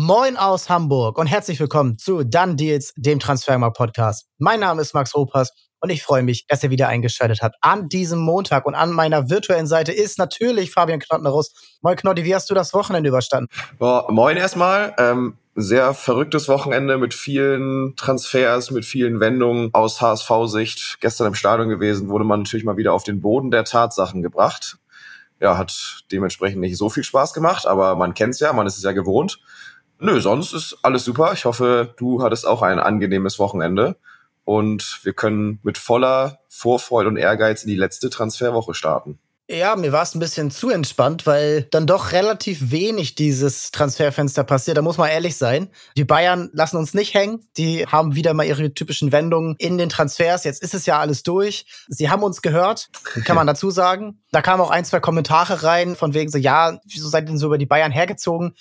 [0.00, 4.28] Moin aus Hamburg und herzlich willkommen zu Done Deals, dem Transfermarkt Podcast.
[4.38, 7.88] Mein Name ist Max Ropas und ich freue mich, dass ihr wieder eingeschaltet habt an
[7.88, 8.64] diesem Montag.
[8.66, 11.52] Und an meiner virtuellen Seite ist natürlich Fabian Knottenros.
[11.82, 13.48] Moin Knotti, wie hast du das Wochenende überstanden?
[13.80, 14.94] Boah, moin erstmal.
[14.98, 20.98] Ähm, sehr verrücktes Wochenende mit vielen Transfers, mit vielen Wendungen aus HSV-Sicht.
[21.00, 24.78] Gestern im Stadion gewesen, wurde man natürlich mal wieder auf den Boden der Tatsachen gebracht.
[25.40, 28.84] Ja, hat dementsprechend nicht so viel Spaß gemacht, aber man kennt's ja, man ist es
[28.84, 29.40] ja gewohnt.
[30.00, 31.32] Nö, sonst ist alles super.
[31.32, 33.96] Ich hoffe, du hattest auch ein angenehmes Wochenende.
[34.44, 39.18] Und wir können mit voller Vorfreude und Ehrgeiz in die letzte Transferwoche starten.
[39.50, 44.44] Ja, mir war es ein bisschen zu entspannt, weil dann doch relativ wenig dieses Transferfenster
[44.44, 44.76] passiert.
[44.76, 45.70] Da muss man ehrlich sein.
[45.96, 47.46] Die Bayern lassen uns nicht hängen.
[47.56, 50.44] Die haben wieder mal ihre typischen Wendungen in den Transfers.
[50.44, 51.64] Jetzt ist es ja alles durch.
[51.88, 52.90] Sie haben uns gehört,
[53.24, 54.20] kann man dazu sagen.
[54.32, 57.38] Da kamen auch ein, zwei Kommentare rein, von wegen so, ja, wieso seid ihr denn
[57.38, 58.54] so über die Bayern hergezogen?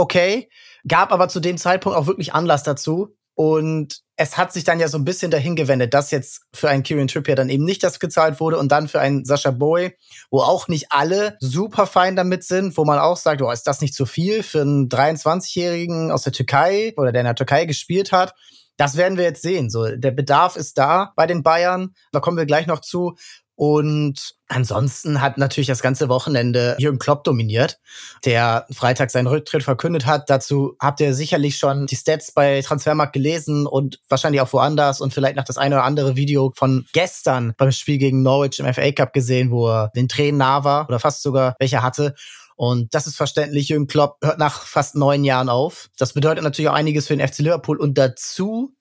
[0.00, 0.48] Okay.
[0.88, 3.14] Gab aber zu dem Zeitpunkt auch wirklich Anlass dazu.
[3.34, 6.82] Und es hat sich dann ja so ein bisschen dahin gewendet, dass jetzt für einen
[6.82, 9.94] Kieran Trippier dann eben nicht das gezahlt wurde und dann für einen Sascha Boy,
[10.30, 13.82] wo auch nicht alle super fein damit sind, wo man auch sagt, oh, ist das
[13.82, 18.10] nicht zu viel für einen 23-Jährigen aus der Türkei oder der in der Türkei gespielt
[18.10, 18.34] hat.
[18.78, 19.68] Das werden wir jetzt sehen.
[19.68, 21.94] So, der Bedarf ist da bei den Bayern.
[22.12, 23.16] Da kommen wir gleich noch zu.
[23.60, 27.78] Und ansonsten hat natürlich das ganze Wochenende Jürgen Klopp dominiert,
[28.24, 30.30] der Freitag seinen Rücktritt verkündet hat.
[30.30, 35.12] Dazu habt ihr sicherlich schon die Stats bei Transfermarkt gelesen und wahrscheinlich auch woanders und
[35.12, 38.92] vielleicht noch das eine oder andere Video von gestern beim Spiel gegen Norwich im FA
[38.92, 42.14] Cup gesehen, wo er den Tränen nah war oder fast sogar welche hatte.
[42.56, 43.68] Und das ist verständlich.
[43.68, 45.90] Jürgen Klopp hört nach fast neun Jahren auf.
[45.98, 47.78] Das bedeutet natürlich auch einiges für den FC Liverpool.
[47.78, 48.74] Und dazu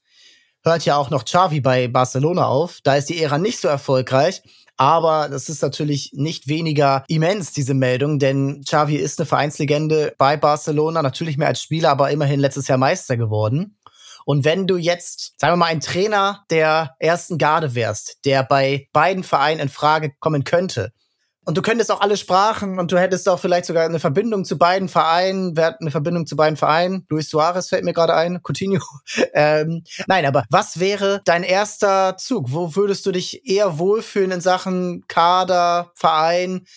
[0.64, 2.80] hört ja auch noch Xavi bei Barcelona auf.
[2.84, 4.42] Da ist die Ära nicht so erfolgreich.
[4.80, 10.38] Aber das ist natürlich nicht weniger immens, diese Meldung, denn Xavi ist eine Vereinslegende bei
[10.38, 13.78] Barcelona, natürlich mehr als Spieler, aber immerhin letztes Jahr Meister geworden.
[14.24, 18.88] Und wenn du jetzt, sagen wir mal, ein Trainer der ersten Garde wärst, der bei
[18.94, 20.94] beiden Vereinen in Frage kommen könnte,
[21.50, 24.60] und du könntest auch alle Sprachen und du hättest auch vielleicht sogar eine Verbindung zu
[24.60, 25.58] beiden Vereinen.
[25.58, 27.08] Wer hat eine Verbindung zu beiden Vereinen?
[27.10, 28.84] Luis Suarez fällt mir gerade ein, Coutinho.
[29.34, 32.54] ähm, nein, aber was wäre dein erster Zug?
[32.54, 36.68] Wo würdest du dich eher wohlfühlen in Sachen Kader, Verein?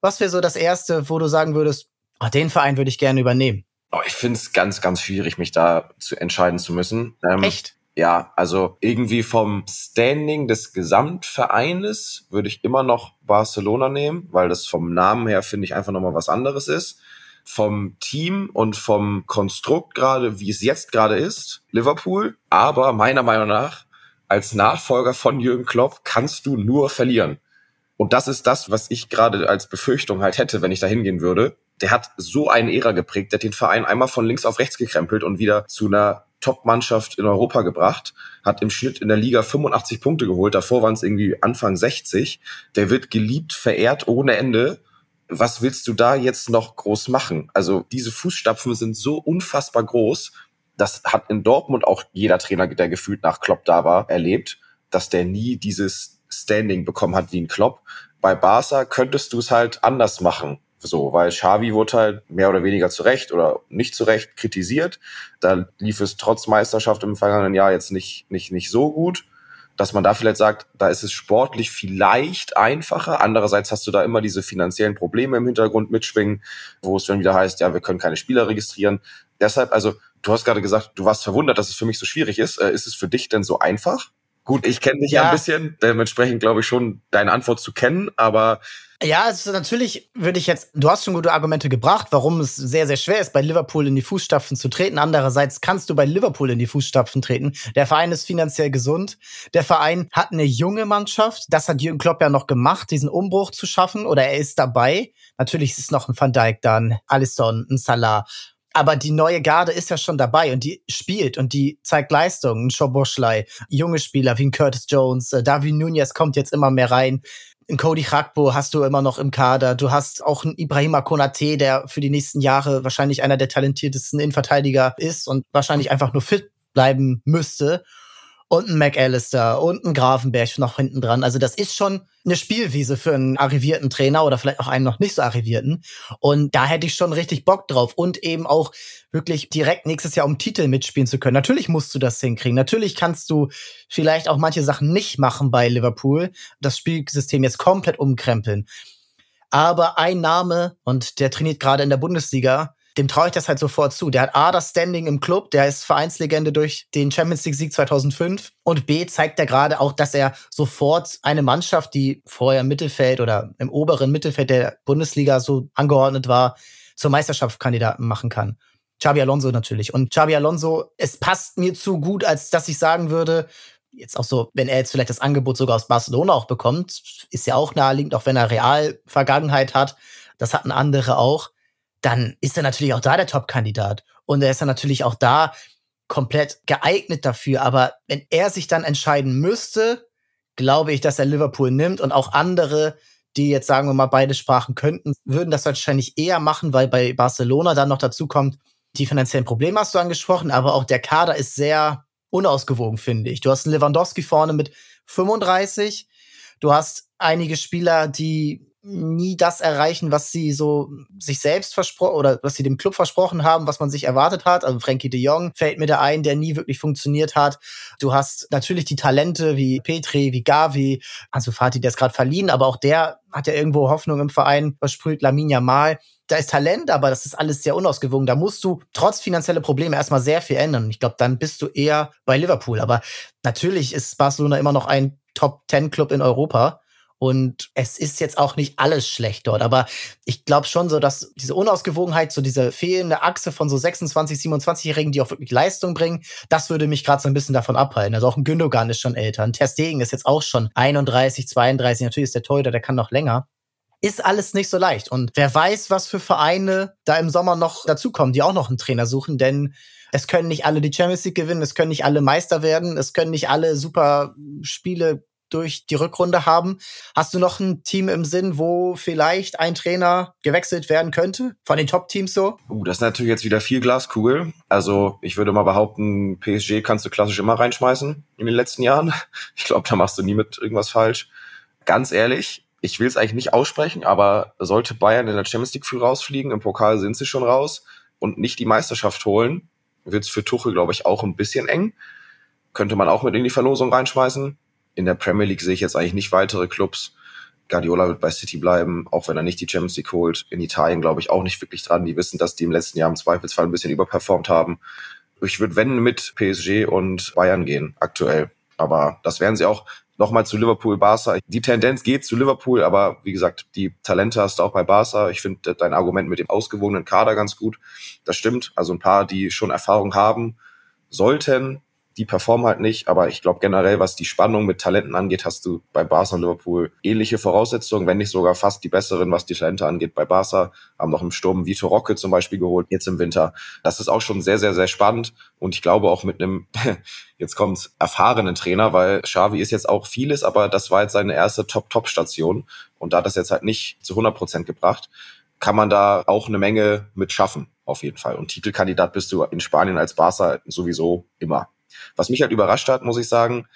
[0.00, 1.86] Was wäre so das erste, wo du sagen würdest,
[2.18, 3.66] oh, den Verein würde ich gerne übernehmen?
[3.92, 7.16] Oh, ich finde es ganz, ganz schwierig, mich da zu entscheiden zu müssen.
[7.22, 7.77] Ähm, Echt?
[7.98, 14.66] Ja, also irgendwie vom Standing des Gesamtvereines würde ich immer noch Barcelona nehmen, weil das
[14.66, 17.00] vom Namen her finde ich einfach nochmal was anderes ist.
[17.42, 22.36] Vom Team und vom Konstrukt gerade, wie es jetzt gerade ist, Liverpool.
[22.50, 23.84] Aber meiner Meinung nach,
[24.28, 27.38] als Nachfolger von Jürgen Klopp kannst du nur verlieren.
[27.96, 31.20] Und das ist das, was ich gerade als Befürchtung halt hätte, wenn ich da hingehen
[31.20, 31.56] würde.
[31.80, 34.78] Der hat so eine Ära geprägt, der hat den Verein einmal von links auf rechts
[34.78, 39.42] gekrempelt und wieder zu einer Top-Mannschaft in Europa gebracht, hat im Schnitt in der Liga
[39.42, 42.40] 85 Punkte geholt, davor waren es irgendwie Anfang 60.
[42.76, 44.80] Der wird geliebt, verehrt ohne Ende.
[45.28, 47.50] Was willst du da jetzt noch groß machen?
[47.54, 50.32] Also diese Fußstapfen sind so unfassbar groß.
[50.76, 54.58] Das hat in Dortmund auch jeder Trainer, der gefühlt nach Klopp da war, erlebt,
[54.90, 57.82] dass der nie dieses Standing bekommen hat wie ein Klopp.
[58.20, 60.60] Bei Barca könntest du es halt anders machen.
[60.80, 65.00] So, weil Xavi wurde halt mehr oder weniger zu Recht oder nicht zu Recht kritisiert.
[65.40, 69.24] Da lief es trotz Meisterschaft im vergangenen Jahr jetzt nicht, nicht, nicht so gut,
[69.76, 73.20] dass man da vielleicht sagt, da ist es sportlich vielleicht einfacher.
[73.20, 76.42] Andererseits hast du da immer diese finanziellen Probleme im Hintergrund mitschwingen,
[76.82, 79.00] wo es dann wieder heißt, ja, wir können keine Spieler registrieren.
[79.40, 82.38] Deshalb, also, du hast gerade gesagt, du warst verwundert, dass es für mich so schwierig
[82.38, 82.60] ist.
[82.60, 84.10] Äh, ist es für dich denn so einfach?
[84.48, 85.24] Gut, ich kenne dich ja.
[85.24, 88.60] ja ein bisschen, dementsprechend glaube ich schon, deine Antwort zu kennen, aber
[89.02, 92.86] ja, also natürlich würde ich jetzt, du hast schon gute Argumente gebracht, warum es sehr,
[92.86, 94.98] sehr schwer ist, bei Liverpool in die Fußstapfen zu treten.
[94.98, 97.52] Andererseits kannst du bei Liverpool in die Fußstapfen treten.
[97.76, 99.18] Der Verein ist finanziell gesund.
[99.54, 101.44] Der Verein hat eine junge Mannschaft.
[101.50, 104.04] Das hat Jürgen Klopp ja noch gemacht, diesen Umbruch zu schaffen.
[104.04, 105.12] Oder er ist dabei.
[105.36, 108.24] Natürlich ist noch ein Van Dijk da, ein Alisson, ein Salah.
[108.72, 112.66] Aber die neue Garde ist ja schon dabei und die spielt und die zeigt Leistungen.
[112.66, 116.90] Ein Schoboschlei, junge Spieler wie ein Curtis Jones, äh, David Nunez kommt jetzt immer mehr
[116.90, 117.22] rein
[117.68, 119.74] in Cody Chakbo hast du immer noch im Kader.
[119.74, 124.18] Du hast auch einen Ibrahima Konate, der für die nächsten Jahre wahrscheinlich einer der talentiertesten
[124.18, 127.84] Innenverteidiger ist und wahrscheinlich einfach nur fit bleiben müsste
[128.48, 131.22] und ein McAllister und ein Grafenberg noch hinten dran.
[131.22, 134.98] Also das ist schon eine Spielwiese für einen arrivierten Trainer oder vielleicht auch einen noch
[134.98, 135.82] nicht so arrivierten.
[136.20, 138.72] Und da hätte ich schon richtig Bock drauf und eben auch
[139.12, 141.34] wirklich direkt nächstes Jahr um Titel mitspielen zu können.
[141.34, 142.56] Natürlich musst du das hinkriegen.
[142.56, 143.48] Natürlich kannst du
[143.88, 146.30] vielleicht auch manche Sachen nicht machen bei Liverpool.
[146.60, 148.66] Das Spielsystem jetzt komplett umkrempeln.
[149.50, 153.60] Aber ein Name, und der trainiert gerade in der Bundesliga, dem traue ich das halt
[153.60, 154.10] sofort zu.
[154.10, 157.72] Der hat A, das Standing im Club, der ist Vereinslegende durch den Champions League Sieg
[157.72, 162.68] 2005 und B, zeigt er gerade auch, dass er sofort eine Mannschaft, die vorher im
[162.68, 166.56] Mittelfeld oder im oberen Mittelfeld der Bundesliga so angeordnet war,
[166.96, 168.58] zur Meisterschaftskandidaten machen kann.
[168.98, 169.94] Xabi Alonso natürlich.
[169.94, 173.46] Und Xabi Alonso, es passt mir zu gut, als dass ich sagen würde,
[173.92, 177.00] jetzt auch so, wenn er jetzt vielleicht das Angebot sogar aus Barcelona auch bekommt,
[177.30, 179.96] ist ja auch naheliegend, auch wenn er Real Vergangenheit hat,
[180.36, 181.50] das hatten andere auch,
[182.00, 184.04] dann ist er natürlich auch da der Top-Kandidat.
[184.24, 185.52] Und er ist dann natürlich auch da
[186.06, 187.62] komplett geeignet dafür.
[187.62, 190.06] Aber wenn er sich dann entscheiden müsste,
[190.56, 192.96] glaube ich, dass er Liverpool nimmt und auch andere,
[193.36, 197.12] die jetzt sagen wir mal beide Sprachen könnten, würden das wahrscheinlich eher machen, weil bei
[197.12, 198.58] Barcelona dann noch dazu kommt,
[198.96, 203.40] die finanziellen Probleme hast du angesprochen, aber auch der Kader ist sehr unausgewogen, finde ich.
[203.40, 204.72] Du hast einen Lewandowski vorne mit
[205.06, 206.08] 35.
[206.60, 210.88] Du hast einige Spieler, die nie das erreichen, was sie so
[211.18, 214.64] sich selbst versprochen oder was sie dem Club versprochen haben, was man sich erwartet hat.
[214.64, 217.58] Also Frankie de Jong fällt mir da ein, der nie wirklich funktioniert hat.
[217.98, 222.50] Du hast natürlich die Talente wie Petri, wie Gavi, also Fatih, der ist gerade verliehen,
[222.50, 225.98] aber auch der hat ja irgendwo Hoffnung im Verein versprüht, Lamin Mal.
[226.28, 228.26] Da ist Talent, aber das ist alles sehr unausgewogen.
[228.26, 230.90] Da musst du trotz finanzieller Probleme erstmal sehr viel ändern.
[230.90, 232.80] Ich glaube, dann bist du eher bei Liverpool.
[232.80, 233.00] Aber
[233.42, 236.80] natürlich ist Barcelona immer noch ein Top-10-Club in Europa.
[237.18, 239.60] Und es ist jetzt auch nicht alles schlecht dort.
[239.60, 239.86] Aber
[240.24, 245.10] ich glaube schon so, dass diese Unausgewogenheit, so diese fehlende Achse von so 26, 27-Jährigen,
[245.10, 248.14] die auch wirklich Leistung bringen, das würde mich gerade so ein bisschen davon abhalten.
[248.14, 249.42] Also auch ein Gündogan ist schon älter.
[249.42, 252.04] Ein Ter Stegen ist jetzt auch schon 31, 32.
[252.04, 253.48] Natürlich ist der Teuter, der kann noch länger
[254.00, 255.10] ist alles nicht so leicht.
[255.10, 258.78] Und wer weiß, was für Vereine da im Sommer noch dazukommen, die auch noch einen
[258.78, 259.74] Trainer suchen, denn
[260.12, 263.12] es können nicht alle die Champions League gewinnen, es können nicht alle Meister werden, es
[263.12, 266.78] können nicht alle super Spiele durch die Rückrunde haben.
[267.14, 271.56] Hast du noch ein Team im Sinn, wo vielleicht ein Trainer gewechselt werden könnte?
[271.64, 272.58] Von den Top-Teams so?
[272.68, 274.52] Uh, das ist natürlich jetzt wieder viel Glaskugel.
[274.68, 279.12] Also ich würde mal behaupten, PSG kannst du klassisch immer reinschmeißen in den letzten Jahren.
[279.56, 281.28] Ich glaube, da machst du nie mit irgendwas falsch.
[281.84, 285.86] Ganz ehrlich, ich will es eigentlich nicht aussprechen, aber sollte Bayern in der Champions League
[285.86, 287.84] früh rausfliegen, im Pokal sind sie schon raus
[288.18, 289.68] und nicht die Meisterschaft holen,
[290.04, 291.94] wird es für Tuchel, glaube ich, auch ein bisschen eng.
[292.72, 294.58] Könnte man auch mit in die Verlosung reinschmeißen
[294.98, 297.12] in der Premier League sehe ich jetzt eigentlich nicht weitere Clubs.
[297.68, 300.44] Guardiola wird bei City bleiben, auch wenn er nicht die Champions League holt.
[300.50, 302.04] In Italien glaube ich auch nicht wirklich dran.
[302.04, 304.80] Die wissen, dass die im letzten Jahr im Zweifelsfall ein bisschen überperformt haben.
[305.40, 308.50] Ich würde wenn mit PSG und Bayern gehen, aktuell.
[308.76, 309.86] Aber das werden sie auch
[310.16, 311.38] nochmal zu Liverpool, Barca.
[311.46, 315.30] Die Tendenz geht zu Liverpool, aber wie gesagt, die Talente hast du auch bei Barca.
[315.30, 317.78] Ich finde dein Argument mit dem ausgewogenen Kader ganz gut.
[318.24, 318.72] Das stimmt.
[318.74, 320.56] Also ein paar, die schon Erfahrung haben,
[321.08, 321.82] sollten
[322.18, 325.64] die performen halt nicht, aber ich glaube generell, was die Spannung mit Talenten angeht, hast
[325.64, 329.54] du bei Barca und Liverpool ähnliche Voraussetzungen, wenn nicht sogar fast die besseren, was die
[329.54, 330.14] Talente angeht.
[330.14, 333.54] Bei Barca haben noch im Sturm Vito Rocke zum Beispiel geholt, jetzt im Winter.
[333.84, 336.66] Das ist auch schon sehr, sehr, sehr spannend und ich glaube auch mit einem,
[337.38, 341.34] jetzt kommt erfahrenen Trainer, weil Xavi ist jetzt auch vieles, aber das war jetzt seine
[341.34, 342.64] erste Top-Top-Station
[342.98, 345.08] und da hat das jetzt halt nicht zu 100 Prozent gebracht
[345.60, 348.36] kann man da auch eine Menge mit schaffen, auf jeden Fall.
[348.36, 351.68] Und Titelkandidat bist du in Spanien als Barca sowieso immer.
[352.16, 353.66] Was mich halt überrascht hat, muss ich sagen,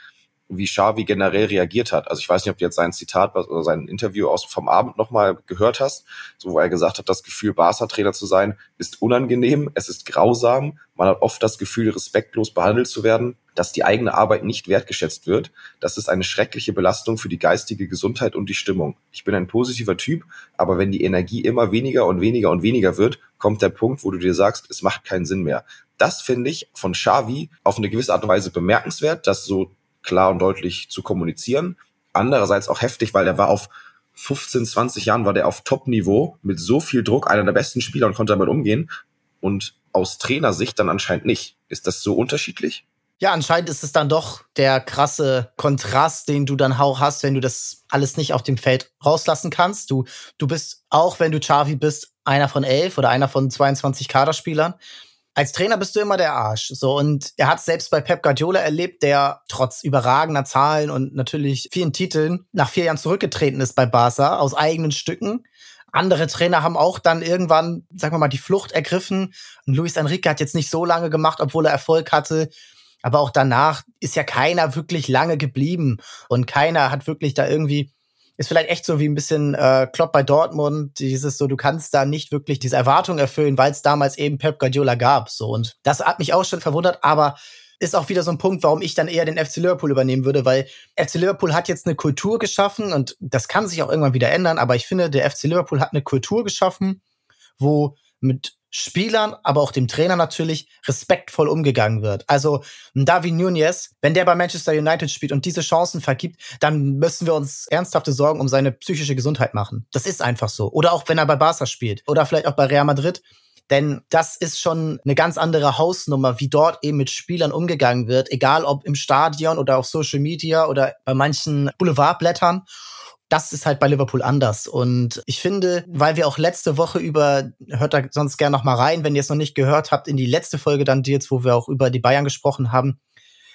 [0.56, 2.10] wie Xavi generell reagiert hat.
[2.10, 4.98] Also ich weiß nicht, ob du jetzt sein Zitat oder sein Interview aus vom Abend
[4.98, 6.04] nochmal gehört hast,
[6.38, 10.78] so wo er gesagt hat, das Gefühl, Barca-Trainer zu sein, ist unangenehm, es ist grausam,
[10.94, 15.26] man hat oft das Gefühl, respektlos behandelt zu werden, dass die eigene Arbeit nicht wertgeschätzt
[15.26, 15.50] wird.
[15.80, 18.96] Das ist eine schreckliche Belastung für die geistige Gesundheit und die Stimmung.
[19.10, 20.24] Ich bin ein positiver Typ,
[20.56, 24.10] aber wenn die Energie immer weniger und weniger und weniger wird, kommt der Punkt, wo
[24.10, 25.64] du dir sagst, es macht keinen Sinn mehr.
[26.02, 29.70] Das finde ich von Xavi auf eine gewisse Art und Weise bemerkenswert, das so
[30.02, 31.78] klar und deutlich zu kommunizieren.
[32.12, 33.68] Andererseits auch heftig, weil der war auf
[34.14, 38.08] 15, 20 Jahren war der auf Top-Niveau mit so viel Druck, einer der besten Spieler
[38.08, 38.90] und konnte damit umgehen.
[39.40, 41.56] Und aus Trainersicht dann anscheinend nicht.
[41.68, 42.84] Ist das so unterschiedlich?
[43.20, 47.34] Ja, anscheinend ist es dann doch der krasse Kontrast, den du dann auch hast, wenn
[47.34, 49.92] du das alles nicht auf dem Feld rauslassen kannst.
[49.92, 50.04] Du,
[50.36, 54.74] du bist, auch wenn du Xavi bist, einer von elf oder einer von 22 Kaderspielern
[55.34, 56.68] als Trainer bist du immer der Arsch.
[56.74, 61.68] So, und er hat selbst bei Pep Guardiola erlebt, der trotz überragender Zahlen und natürlich
[61.72, 65.44] vielen Titeln nach vier Jahren zurückgetreten ist bei Barca aus eigenen Stücken.
[65.90, 69.34] Andere Trainer haben auch dann irgendwann, sagen wir mal, die Flucht ergriffen.
[69.66, 72.48] Und Luis Enrique hat jetzt nicht so lange gemacht, obwohl er Erfolg hatte.
[73.02, 75.98] Aber auch danach ist ja keiner wirklich lange geblieben
[76.28, 77.92] und keiner hat wirklich da irgendwie
[78.36, 81.92] ist vielleicht echt so wie ein bisschen äh, Klopp bei Dortmund, dieses so, du kannst
[81.94, 85.28] da nicht wirklich diese Erwartung erfüllen, weil es damals eben Pep Guardiola gab.
[85.28, 87.36] So und das hat mich auch schon verwundert, aber
[87.78, 90.44] ist auch wieder so ein Punkt, warum ich dann eher den FC Liverpool übernehmen würde,
[90.44, 94.30] weil FC Liverpool hat jetzt eine Kultur geschaffen und das kann sich auch irgendwann wieder
[94.30, 97.02] ändern, aber ich finde, der FC Liverpool hat eine Kultur geschaffen,
[97.58, 102.24] wo mit Spielern, aber auch dem Trainer natürlich respektvoll umgegangen wird.
[102.26, 102.64] Also
[102.94, 107.34] David Nunez, wenn der bei Manchester United spielt und diese Chancen vergibt, dann müssen wir
[107.34, 109.86] uns ernsthafte Sorgen um seine psychische Gesundheit machen.
[109.92, 110.72] Das ist einfach so.
[110.72, 113.22] Oder auch wenn er bei Barca spielt oder vielleicht auch bei Real Madrid.
[113.70, 118.32] Denn das ist schon eine ganz andere Hausnummer, wie dort eben mit Spielern umgegangen wird,
[118.32, 122.62] egal ob im Stadion oder auf Social Media oder bei manchen Boulevardblättern
[123.32, 124.66] das ist halt bei Liverpool anders.
[124.66, 128.74] Und ich finde, weil wir auch letzte Woche über, hört da sonst gerne noch mal
[128.74, 131.42] rein, wenn ihr es noch nicht gehört habt, in die letzte Folge dann jetzt, wo
[131.42, 133.00] wir auch über die Bayern gesprochen haben,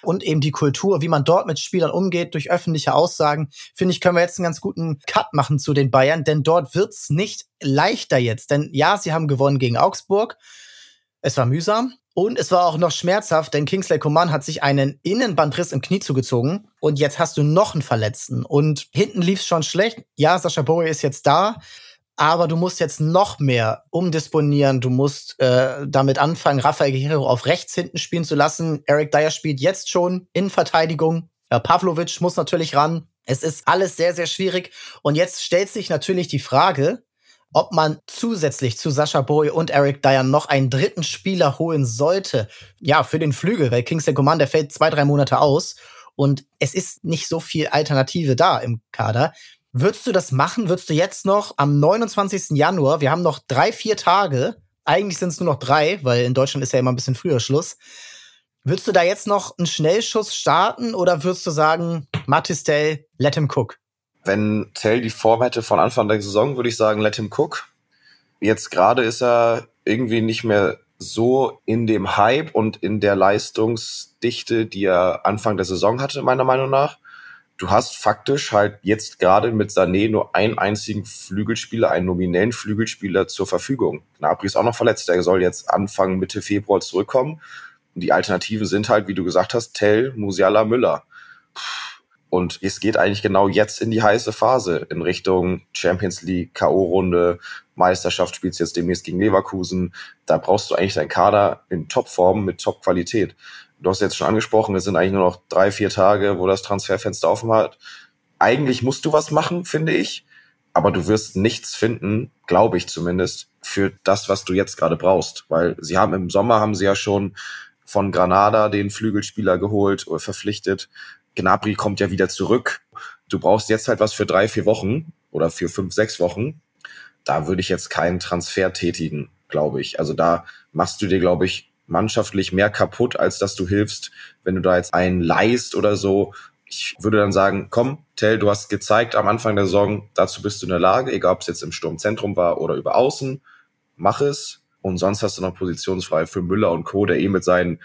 [0.04, 4.00] und eben die Kultur, wie man dort mit Spielern umgeht durch öffentliche Aussagen, finde ich,
[4.00, 7.46] können wir jetzt einen ganz guten Cut machen zu den Bayern, denn dort wird's nicht
[7.62, 8.52] leichter jetzt.
[8.52, 10.38] Denn ja, sie haben gewonnen gegen Augsburg.
[11.22, 15.00] Es war mühsam, und es war auch noch schmerzhaft, denn Kingsley Coman hat sich einen
[15.04, 16.68] Innenbandriss im Knie zugezogen.
[16.80, 18.44] Und jetzt hast du noch einen Verletzten.
[18.44, 20.04] Und hinten lief es schon schlecht.
[20.16, 21.58] Ja, Sascha Bowie ist jetzt da.
[22.16, 24.82] Aber du musst jetzt noch mehr umdisponieren.
[24.82, 28.82] Du musst äh, damit anfangen, Rafael Guerrero auf rechts hinten spielen zu lassen.
[28.88, 31.30] Eric Dyer spielt jetzt schon in Verteidigung.
[31.52, 33.08] Ja, Pavlovic muss natürlich ran.
[33.26, 34.72] Es ist alles sehr, sehr schwierig.
[35.04, 37.04] Und jetzt stellt sich natürlich die Frage,
[37.54, 42.48] ob man zusätzlich zu Sascha Boy und Eric Dyer noch einen dritten Spieler holen sollte.
[42.80, 45.76] Ja, für den Flügel, weil Kingsley Coman, der fällt zwei, drei Monate aus
[46.16, 49.34] und es ist nicht so viel Alternative da im Kader.
[49.72, 50.70] Würdest du das machen?
[50.70, 52.58] Würdest du jetzt noch am 29.
[52.58, 56.34] Januar, wir haben noch drei, vier Tage, eigentlich sind es nur noch drei, weil in
[56.34, 57.78] Deutschland ist ja immer ein bisschen früher Schluss.
[58.64, 63.50] Würdest du da jetzt noch einen Schnellschuss starten oder würdest du sagen, Matistel, let him
[63.54, 63.78] cook?
[64.28, 67.70] Wenn Tell die Form hätte von Anfang der Saison, würde ich sagen, let him cook.
[68.40, 74.66] Jetzt gerade ist er irgendwie nicht mehr so in dem Hype und in der Leistungsdichte,
[74.66, 76.98] die er Anfang der Saison hatte, meiner Meinung nach.
[77.58, 83.28] Du hast faktisch halt jetzt gerade mit Sané nur einen einzigen Flügelspieler, einen nominellen Flügelspieler
[83.28, 84.04] zur Verfügung.
[84.20, 87.42] Gnabry ist auch noch verletzt, der soll jetzt Anfang Mitte Februar zurückkommen.
[87.96, 91.04] Und die Alternativen sind halt, wie du gesagt hast, Tell, Musiala, Müller.
[91.56, 91.87] Puh
[92.30, 97.40] und es geht eigentlich genau jetzt in die heiße Phase in Richtung Champions League, K.O.-Runde,
[97.76, 99.94] Meisterschaft spielst jetzt demnächst gegen Leverkusen.
[100.26, 103.36] Da brauchst du eigentlich deinen Kader in Topform mit Top-Qualität.
[103.80, 106.64] Du hast jetzt schon angesprochen, es sind eigentlich nur noch drei, vier Tage, wo das
[106.64, 107.78] Transferfenster offen hat.
[108.40, 110.26] Eigentlich musst du was machen, finde ich.
[110.74, 115.46] Aber du wirst nichts finden, glaube ich zumindest, für das, was du jetzt gerade brauchst.
[115.50, 117.36] Weil sie haben im Sommer haben sie ja schon
[117.86, 120.90] von Granada den Flügelspieler geholt oder verpflichtet.
[121.38, 122.82] Gnabry kommt ja wieder zurück.
[123.30, 126.62] Du brauchst jetzt halt was für drei, vier Wochen oder für fünf, sechs Wochen.
[127.24, 130.00] Da würde ich jetzt keinen Transfer tätigen, glaube ich.
[130.00, 134.12] Also da machst du dir, glaube ich, mannschaftlich mehr kaputt, als dass du hilfst,
[134.44, 136.34] wenn du da jetzt einen leist oder so.
[136.66, 140.62] Ich würde dann sagen, komm, Tell, du hast gezeigt am Anfang der Saison, dazu bist
[140.62, 143.42] du in der Lage, egal ob es jetzt im Sturmzentrum war oder über außen,
[143.96, 144.64] mach es.
[144.82, 147.80] Und sonst hast du noch positionsfrei für Müller und Co., der eh mit seinen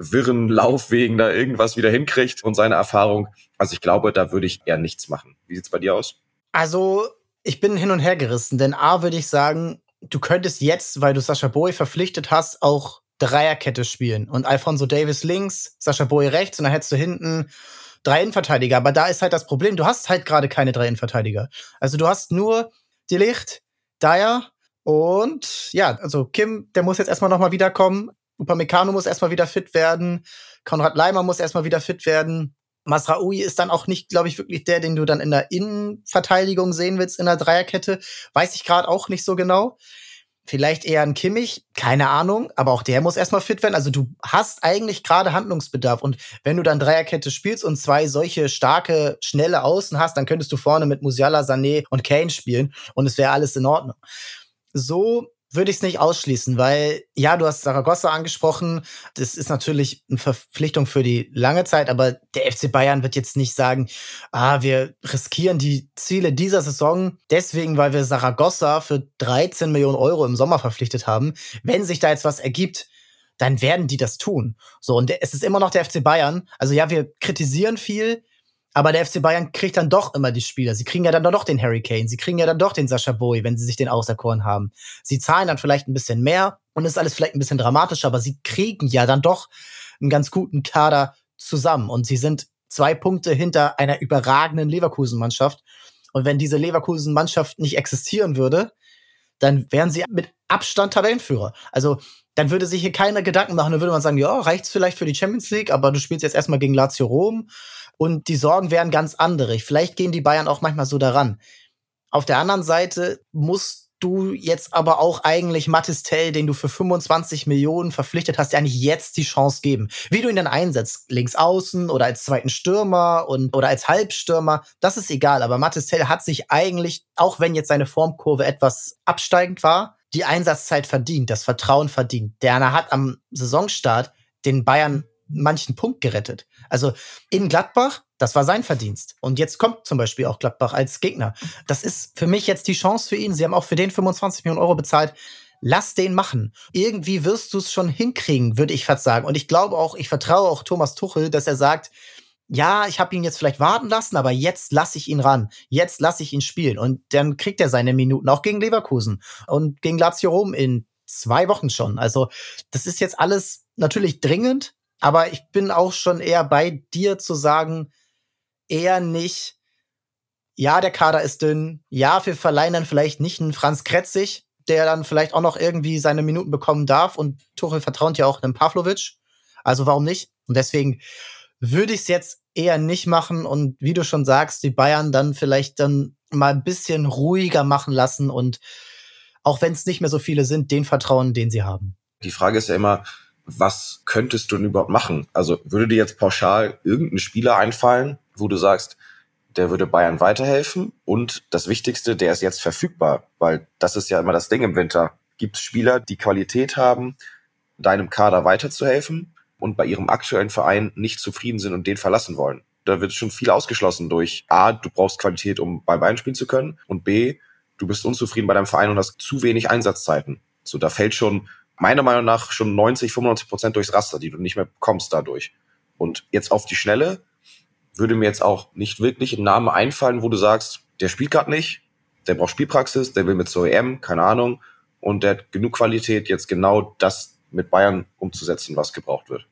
[0.00, 3.28] wirren Laufwegen da irgendwas wieder hinkriegt und seine Erfahrung.
[3.58, 5.36] Also ich glaube, da würde ich eher nichts machen.
[5.46, 6.22] Wie sieht's bei dir aus?
[6.52, 7.06] Also
[7.42, 11.12] ich bin hin und her gerissen, denn A würde ich sagen, du könntest jetzt, weil
[11.12, 16.58] du Sascha Boy verpflichtet hast, auch Dreierkette spielen und Alfonso Davis links, Sascha Boy rechts
[16.58, 17.50] und dann hättest du hinten
[18.02, 18.78] drei Innenverteidiger.
[18.78, 21.50] Aber da ist halt das Problem, du hast halt gerade keine drei Innenverteidiger.
[21.78, 22.72] Also du hast nur
[23.10, 23.62] die Licht,
[24.02, 24.50] Dyer
[24.82, 28.10] und ja, also Kim, der muss jetzt erstmal nochmal wiederkommen.
[28.40, 30.24] Upamecano muss erstmal wieder fit werden.
[30.64, 32.56] Konrad Leimer muss erstmal wieder fit werden.
[32.84, 36.72] Masraoui ist dann auch nicht, glaube ich, wirklich der, den du dann in der Innenverteidigung
[36.72, 38.00] sehen willst in der Dreierkette.
[38.32, 39.76] Weiß ich gerade auch nicht so genau.
[40.46, 43.74] Vielleicht eher ein Kimmich, keine Ahnung, aber auch der muss erstmal fit werden.
[43.74, 46.02] Also du hast eigentlich gerade Handlungsbedarf.
[46.02, 50.50] Und wenn du dann Dreierkette spielst und zwei solche starke, schnelle Außen hast, dann könntest
[50.50, 53.96] du vorne mit Musiala, Sané und Kane spielen und es wäre alles in Ordnung.
[54.72, 58.82] So würde ich es nicht ausschließen, weil ja, du hast Saragossa angesprochen.
[59.14, 63.36] Das ist natürlich eine Verpflichtung für die lange Zeit, aber der FC Bayern wird jetzt
[63.36, 63.88] nicht sagen,
[64.30, 70.24] ah, wir riskieren die Ziele dieser Saison deswegen, weil wir Saragossa für 13 Millionen Euro
[70.24, 71.34] im Sommer verpflichtet haben.
[71.62, 72.88] Wenn sich da jetzt was ergibt,
[73.40, 74.56] dann werden die das tun.
[74.80, 76.48] So, und es ist immer noch der FC Bayern.
[76.58, 78.22] Also ja, wir kritisieren viel,
[78.72, 80.74] aber der FC Bayern kriegt dann doch immer die Spieler.
[80.74, 82.08] Sie kriegen ja dann doch den Harry Kane.
[82.08, 84.72] Sie kriegen ja dann doch den Sascha Boy, wenn sie sich den auserkoren haben.
[85.02, 88.20] Sie zahlen dann vielleicht ein bisschen mehr und ist alles vielleicht ein bisschen dramatischer, aber
[88.20, 89.48] sie kriegen ja dann doch
[90.00, 91.90] einen ganz guten Kader zusammen.
[91.90, 95.62] Und sie sind zwei Punkte hinter einer überragenden Leverkusen-Mannschaft.
[96.12, 98.72] Und wenn diese Leverkusen-Mannschaft nicht existieren würde,
[99.40, 101.54] dann wären sie mit Abstand Tabellenführer.
[101.72, 101.98] Also
[102.34, 103.72] dann würde sich hier keiner Gedanken machen.
[103.72, 106.34] Dann würde man sagen, ja, reicht's vielleicht für die Champions League, aber du spielst jetzt
[106.34, 107.48] erstmal gegen Lazio Rom
[108.00, 109.58] und die Sorgen wären ganz andere.
[109.58, 111.38] Vielleicht gehen die Bayern auch manchmal so daran.
[112.10, 116.70] Auf der anderen Seite musst du jetzt aber auch eigentlich Mathis Tell, den du für
[116.70, 119.88] 25 Millionen verpflichtet hast, ja eigentlich jetzt die Chance geben.
[120.08, 124.62] Wie du ihn dann einsetzt, links außen oder als zweiten Stürmer und oder als Halbstürmer,
[124.80, 125.42] das ist egal.
[125.42, 130.24] Aber Mathis Tell hat sich eigentlich, auch wenn jetzt seine Formkurve etwas absteigend war, die
[130.24, 132.42] Einsatzzeit verdient, das Vertrauen verdient.
[132.42, 134.10] Der hat am Saisonstart
[134.46, 136.46] den Bayern manchen Punkt gerettet.
[136.68, 136.92] Also
[137.30, 139.16] in Gladbach, das war sein Verdienst.
[139.20, 141.34] Und jetzt kommt zum Beispiel auch Gladbach als Gegner.
[141.66, 143.34] Das ist für mich jetzt die Chance für ihn.
[143.34, 145.14] Sie haben auch für den 25 Millionen Euro bezahlt.
[145.60, 146.54] Lass den machen.
[146.72, 149.26] Irgendwie wirst du es schon hinkriegen, würde ich fast sagen.
[149.26, 151.90] Und ich glaube auch, ich vertraue auch Thomas Tuchel, dass er sagt,
[152.48, 155.50] ja, ich habe ihn jetzt vielleicht warten lassen, aber jetzt lasse ich ihn ran.
[155.68, 156.78] Jetzt lasse ich ihn spielen.
[156.78, 161.48] Und dann kriegt er seine Minuten auch gegen Leverkusen und gegen Lazio Rom in zwei
[161.48, 161.98] Wochen schon.
[161.98, 162.28] Also
[162.70, 167.34] das ist jetzt alles natürlich dringend, aber ich bin auch schon eher bei dir zu
[167.34, 167.92] sagen,
[168.68, 169.56] eher nicht,
[170.54, 174.84] ja, der Kader ist dünn, ja, wir verleihen dann vielleicht nicht einen Franz Kretzig, der
[174.84, 178.54] dann vielleicht auch noch irgendwie seine Minuten bekommen darf und Tuchel vertraut ja auch einem
[178.54, 179.14] Pavlovic.
[179.64, 180.30] Also warum nicht?
[180.46, 181.00] Und deswegen
[181.60, 185.34] würde ich es jetzt eher nicht machen und wie du schon sagst, die Bayern dann
[185.34, 188.60] vielleicht dann mal ein bisschen ruhiger machen lassen und
[189.42, 191.96] auch wenn es nicht mehr so viele sind, den vertrauen, den sie haben.
[192.22, 193.04] Die Frage ist ja immer,
[193.58, 195.26] was könntest du denn überhaupt machen?
[195.32, 198.96] Also würde dir jetzt pauschal irgendein Spieler einfallen, wo du sagst,
[199.56, 204.20] der würde Bayern weiterhelfen und das Wichtigste, der ist jetzt verfügbar, weil das ist ja
[204.20, 205.18] immer das Ding im Winter.
[205.38, 207.16] Gibt es Spieler, die Qualität haben,
[207.78, 212.62] deinem Kader weiterzuhelfen und bei ihrem aktuellen Verein nicht zufrieden sind und den verlassen wollen?
[212.84, 216.46] Da wird schon viel ausgeschlossen durch A, du brauchst Qualität, um bei Bayern spielen zu
[216.46, 217.38] können und B,
[217.76, 220.40] du bist unzufrieden bei deinem Verein und hast zu wenig Einsatzzeiten.
[220.62, 221.48] So, da fällt schon
[221.80, 225.52] meiner Meinung nach schon 90, 95 Prozent durchs Raster, die du nicht mehr bekommst dadurch.
[225.96, 227.24] Und jetzt auf die Schnelle
[227.94, 231.50] würde mir jetzt auch nicht wirklich ein Name einfallen, wo du sagst, der spielt gerade
[231.50, 231.82] nicht,
[232.26, 234.62] der braucht Spielpraxis, der will mit zur EM, keine Ahnung,
[235.00, 239.46] und der hat genug Qualität, jetzt genau das mit Bayern umzusetzen, was gebraucht wird.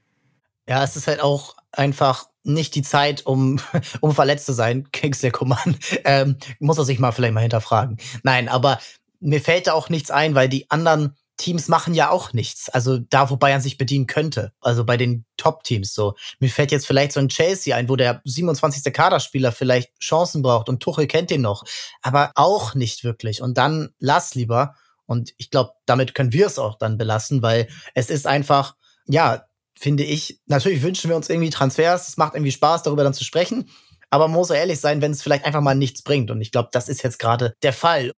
[0.68, 3.58] Ja, es ist halt auch einfach nicht die Zeit, um,
[4.00, 5.78] um verletzt zu sein, Kingsley Coman.
[6.04, 7.96] Ähm, muss er sich mal vielleicht mal hinterfragen.
[8.22, 8.78] Nein, aber
[9.18, 12.68] mir fällt da auch nichts ein, weil die anderen Teams machen ja auch nichts.
[12.68, 14.52] Also da, wo Bayern sich bedienen könnte.
[14.60, 16.14] Also bei den Top-Teams so.
[16.40, 18.92] Mir fällt jetzt vielleicht so ein Chelsea ein, wo der 27.
[18.92, 21.64] Kaderspieler vielleicht Chancen braucht und Tuchel kennt den noch.
[22.02, 23.40] Aber auch nicht wirklich.
[23.40, 24.74] Und dann lass lieber.
[25.06, 28.74] Und ich glaube, damit können wir es auch dann belassen, weil es ist einfach,
[29.06, 32.08] ja, finde ich, natürlich wünschen wir uns irgendwie Transfers.
[32.08, 33.70] Es macht irgendwie Spaß, darüber dann zu sprechen.
[34.10, 36.30] Aber man muss ehrlich sein, wenn es vielleicht einfach mal nichts bringt.
[36.30, 38.12] Und ich glaube, das ist jetzt gerade der Fall.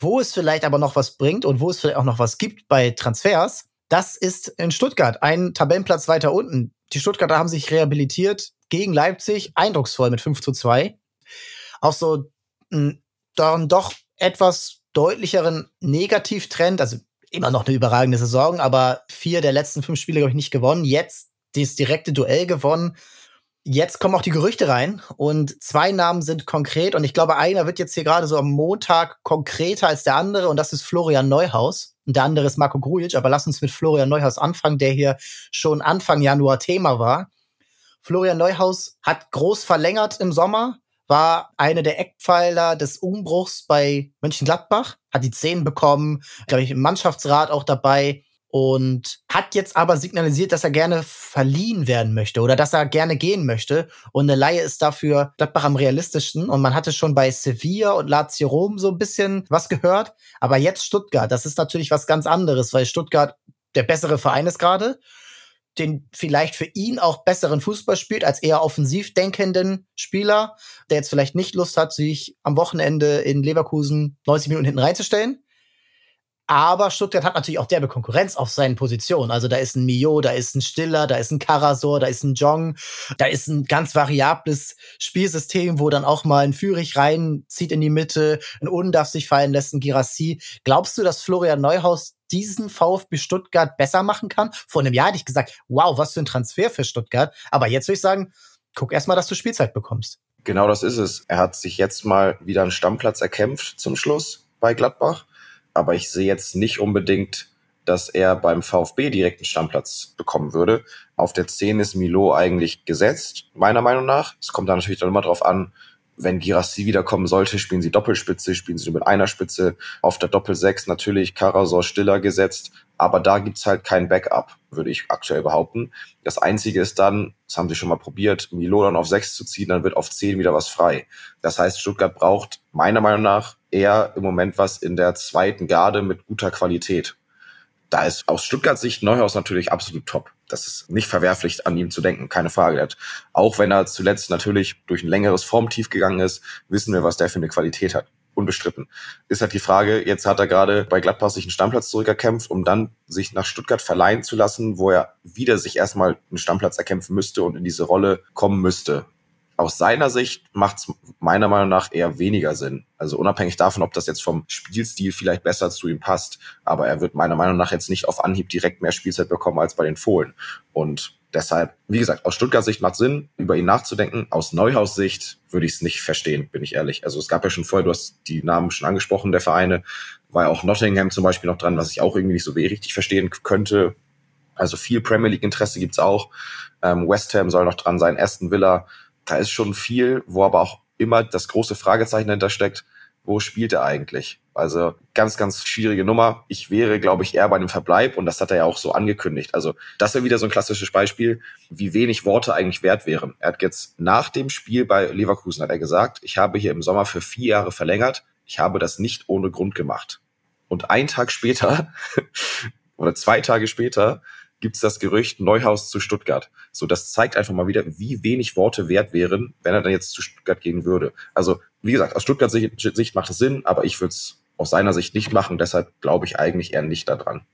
[0.00, 2.66] Wo es vielleicht aber noch was bringt und wo es vielleicht auch noch was gibt
[2.68, 6.72] bei Transfers, das ist in Stuttgart, ein Tabellenplatz weiter unten.
[6.92, 10.98] Die Stuttgarter haben sich rehabilitiert gegen Leipzig, eindrucksvoll mit 5 zu 2.
[11.80, 12.30] Auch so
[12.70, 16.96] dann doch etwas deutlicheren Negativtrend, also
[17.30, 20.84] immer noch eine überragende Saison, aber vier der letzten fünf Spiele, glaube ich, nicht gewonnen.
[20.84, 22.96] Jetzt das direkte Duell gewonnen
[23.72, 27.66] Jetzt kommen auch die Gerüchte rein und zwei Namen sind konkret und ich glaube, einer
[27.66, 31.28] wird jetzt hier gerade so am Montag konkreter als der andere und das ist Florian
[31.28, 34.90] Neuhaus und der andere ist Marco Grujic, aber lass uns mit Florian Neuhaus anfangen, der
[34.90, 37.30] hier schon Anfang Januar Thema war.
[38.02, 44.96] Florian Neuhaus hat groß verlängert im Sommer, war eine der Eckpfeiler des Umbruchs bei Mönchengladbach,
[45.14, 50.50] hat die Zehn bekommen, glaube ich, im Mannschaftsrat auch dabei und hat jetzt aber signalisiert,
[50.50, 53.88] dass er gerne verliehen werden möchte oder dass er gerne gehen möchte.
[54.12, 56.48] Und eine Laie ist dafür Gladbach am realistischsten.
[56.48, 60.14] Und man hatte schon bei Sevilla und Lazio Rom so ein bisschen was gehört.
[60.40, 63.36] Aber jetzt Stuttgart, das ist natürlich was ganz anderes, weil Stuttgart
[63.76, 64.98] der bessere Verein ist gerade,
[65.78, 70.56] den vielleicht für ihn auch besseren Fußball spielt als eher offensiv denkenden Spieler,
[70.90, 75.44] der jetzt vielleicht nicht Lust hat, sich am Wochenende in Leverkusen 90 Minuten hinten reinzustellen
[76.50, 79.30] aber Stuttgart hat natürlich auch derbe Konkurrenz auf seinen Positionen.
[79.30, 82.24] Also da ist ein Mio, da ist ein Stiller, da ist ein Karasor, da ist
[82.24, 82.76] ein Jong,
[83.18, 87.88] da ist ein ganz variables Spielsystem, wo dann auch mal ein Führig reinzieht in die
[87.88, 90.40] Mitte, ein Un darf sich fallen lässt, ein Girassi.
[90.64, 94.50] Glaubst du, dass Florian Neuhaus diesen VfB Stuttgart besser machen kann?
[94.66, 97.32] Vor einem Jahr hätte ich gesagt, wow, was für ein Transfer für Stuttgart.
[97.52, 98.32] Aber jetzt würde ich sagen,
[98.74, 100.18] guck erst mal, dass du Spielzeit bekommst.
[100.42, 101.24] Genau das ist es.
[101.28, 105.26] Er hat sich jetzt mal wieder einen Stammplatz erkämpft zum Schluss bei Gladbach
[105.74, 107.48] aber ich sehe jetzt nicht unbedingt,
[107.84, 110.84] dass er beim VfB direkt einen Stammplatz bekommen würde.
[111.16, 114.34] Auf der 10 ist Milo eigentlich gesetzt, meiner Meinung nach.
[114.40, 115.72] Es kommt da natürlich dann immer drauf an,
[116.22, 119.76] wenn Girassi wiederkommen sollte, spielen sie Doppelspitze, spielen sie nur mit einer Spitze.
[120.02, 122.72] Auf der Doppel 6 natürlich Karasor Stiller gesetzt.
[123.00, 125.90] Aber da gibt's halt kein Backup, würde ich aktuell behaupten.
[126.22, 129.70] Das Einzige ist dann, das haben sie schon mal probiert, Milodon auf 6 zu ziehen,
[129.70, 131.06] dann wird auf 10 wieder was frei.
[131.40, 136.02] Das heißt, Stuttgart braucht meiner Meinung nach eher im Moment was in der zweiten Garde
[136.02, 137.16] mit guter Qualität.
[137.88, 140.30] Da ist aus Stuttgarts Sicht Neuhaus natürlich absolut top.
[140.46, 142.86] Das ist nicht verwerflich, an ihm zu denken, keine Frage.
[143.32, 147.30] Auch wenn er zuletzt natürlich durch ein längeres Formtief gegangen ist, wissen wir, was der
[147.30, 148.08] für eine Qualität hat
[148.40, 148.88] unbestritten.
[149.28, 152.64] Ist halt die Frage, jetzt hat er gerade bei Gladbach sich einen Stammplatz zurückerkämpft, um
[152.64, 157.14] dann sich nach Stuttgart verleihen zu lassen, wo er wieder sich erstmal einen Stammplatz erkämpfen
[157.14, 159.06] müsste und in diese Rolle kommen müsste.
[159.60, 162.86] Aus seiner Sicht macht es meiner Meinung nach eher weniger Sinn.
[162.96, 167.02] Also unabhängig davon, ob das jetzt vom Spielstil vielleicht besser zu ihm passt, aber er
[167.02, 169.96] wird meiner Meinung nach jetzt nicht auf Anhieb direkt mehr Spielzeit bekommen als bei den
[169.96, 170.32] Fohlen.
[170.72, 174.26] Und Deshalb, wie gesagt, aus Stuttgart Sicht macht Sinn, über ihn nachzudenken.
[174.30, 177.04] Aus Neuhaus Sicht würde ich es nicht verstehen, bin ich ehrlich.
[177.04, 179.84] Also es gab ja schon vorher, du hast die Namen schon angesprochen, der Vereine,
[180.30, 182.94] war ja auch Nottingham zum Beispiel noch dran, was ich auch irgendwie nicht so richtig
[182.94, 183.94] verstehen könnte.
[184.56, 186.30] Also viel Premier League Interesse gibt's auch.
[186.82, 188.86] Ähm, West Ham soll noch dran sein, Aston Villa.
[189.24, 192.84] Da ist schon viel, wo aber auch immer das große Fragezeichen dahinter steckt
[193.24, 194.40] wo spielt er eigentlich?
[194.54, 196.44] Also ganz, ganz schwierige Nummer.
[196.48, 198.92] Ich wäre, glaube ich, eher bei einem Verbleib und das hat er ja auch so
[198.92, 199.54] angekündigt.
[199.54, 203.34] Also das wäre wieder so ein klassisches Beispiel, wie wenig Worte eigentlich wert wären.
[203.38, 206.82] Er hat jetzt nach dem Spiel bei Leverkusen hat er gesagt, ich habe hier im
[206.82, 208.24] Sommer für vier Jahre verlängert.
[208.44, 210.20] Ich habe das nicht ohne Grund gemacht.
[210.68, 211.92] Und einen Tag später
[212.96, 214.22] oder zwei Tage später
[214.60, 216.50] gibt es das Gerücht Neuhaus zu Stuttgart.
[216.72, 220.12] So, das zeigt einfach mal wieder, wie wenig Worte wert wären, wenn er dann jetzt
[220.12, 221.12] zu Stuttgart gehen würde.
[221.34, 224.92] Also, wie gesagt, aus Stuttgarts Sicht macht es Sinn, aber ich würde es aus seiner
[224.92, 225.58] Sicht nicht machen.
[225.58, 227.46] Deshalb glaube ich eigentlich eher nicht daran.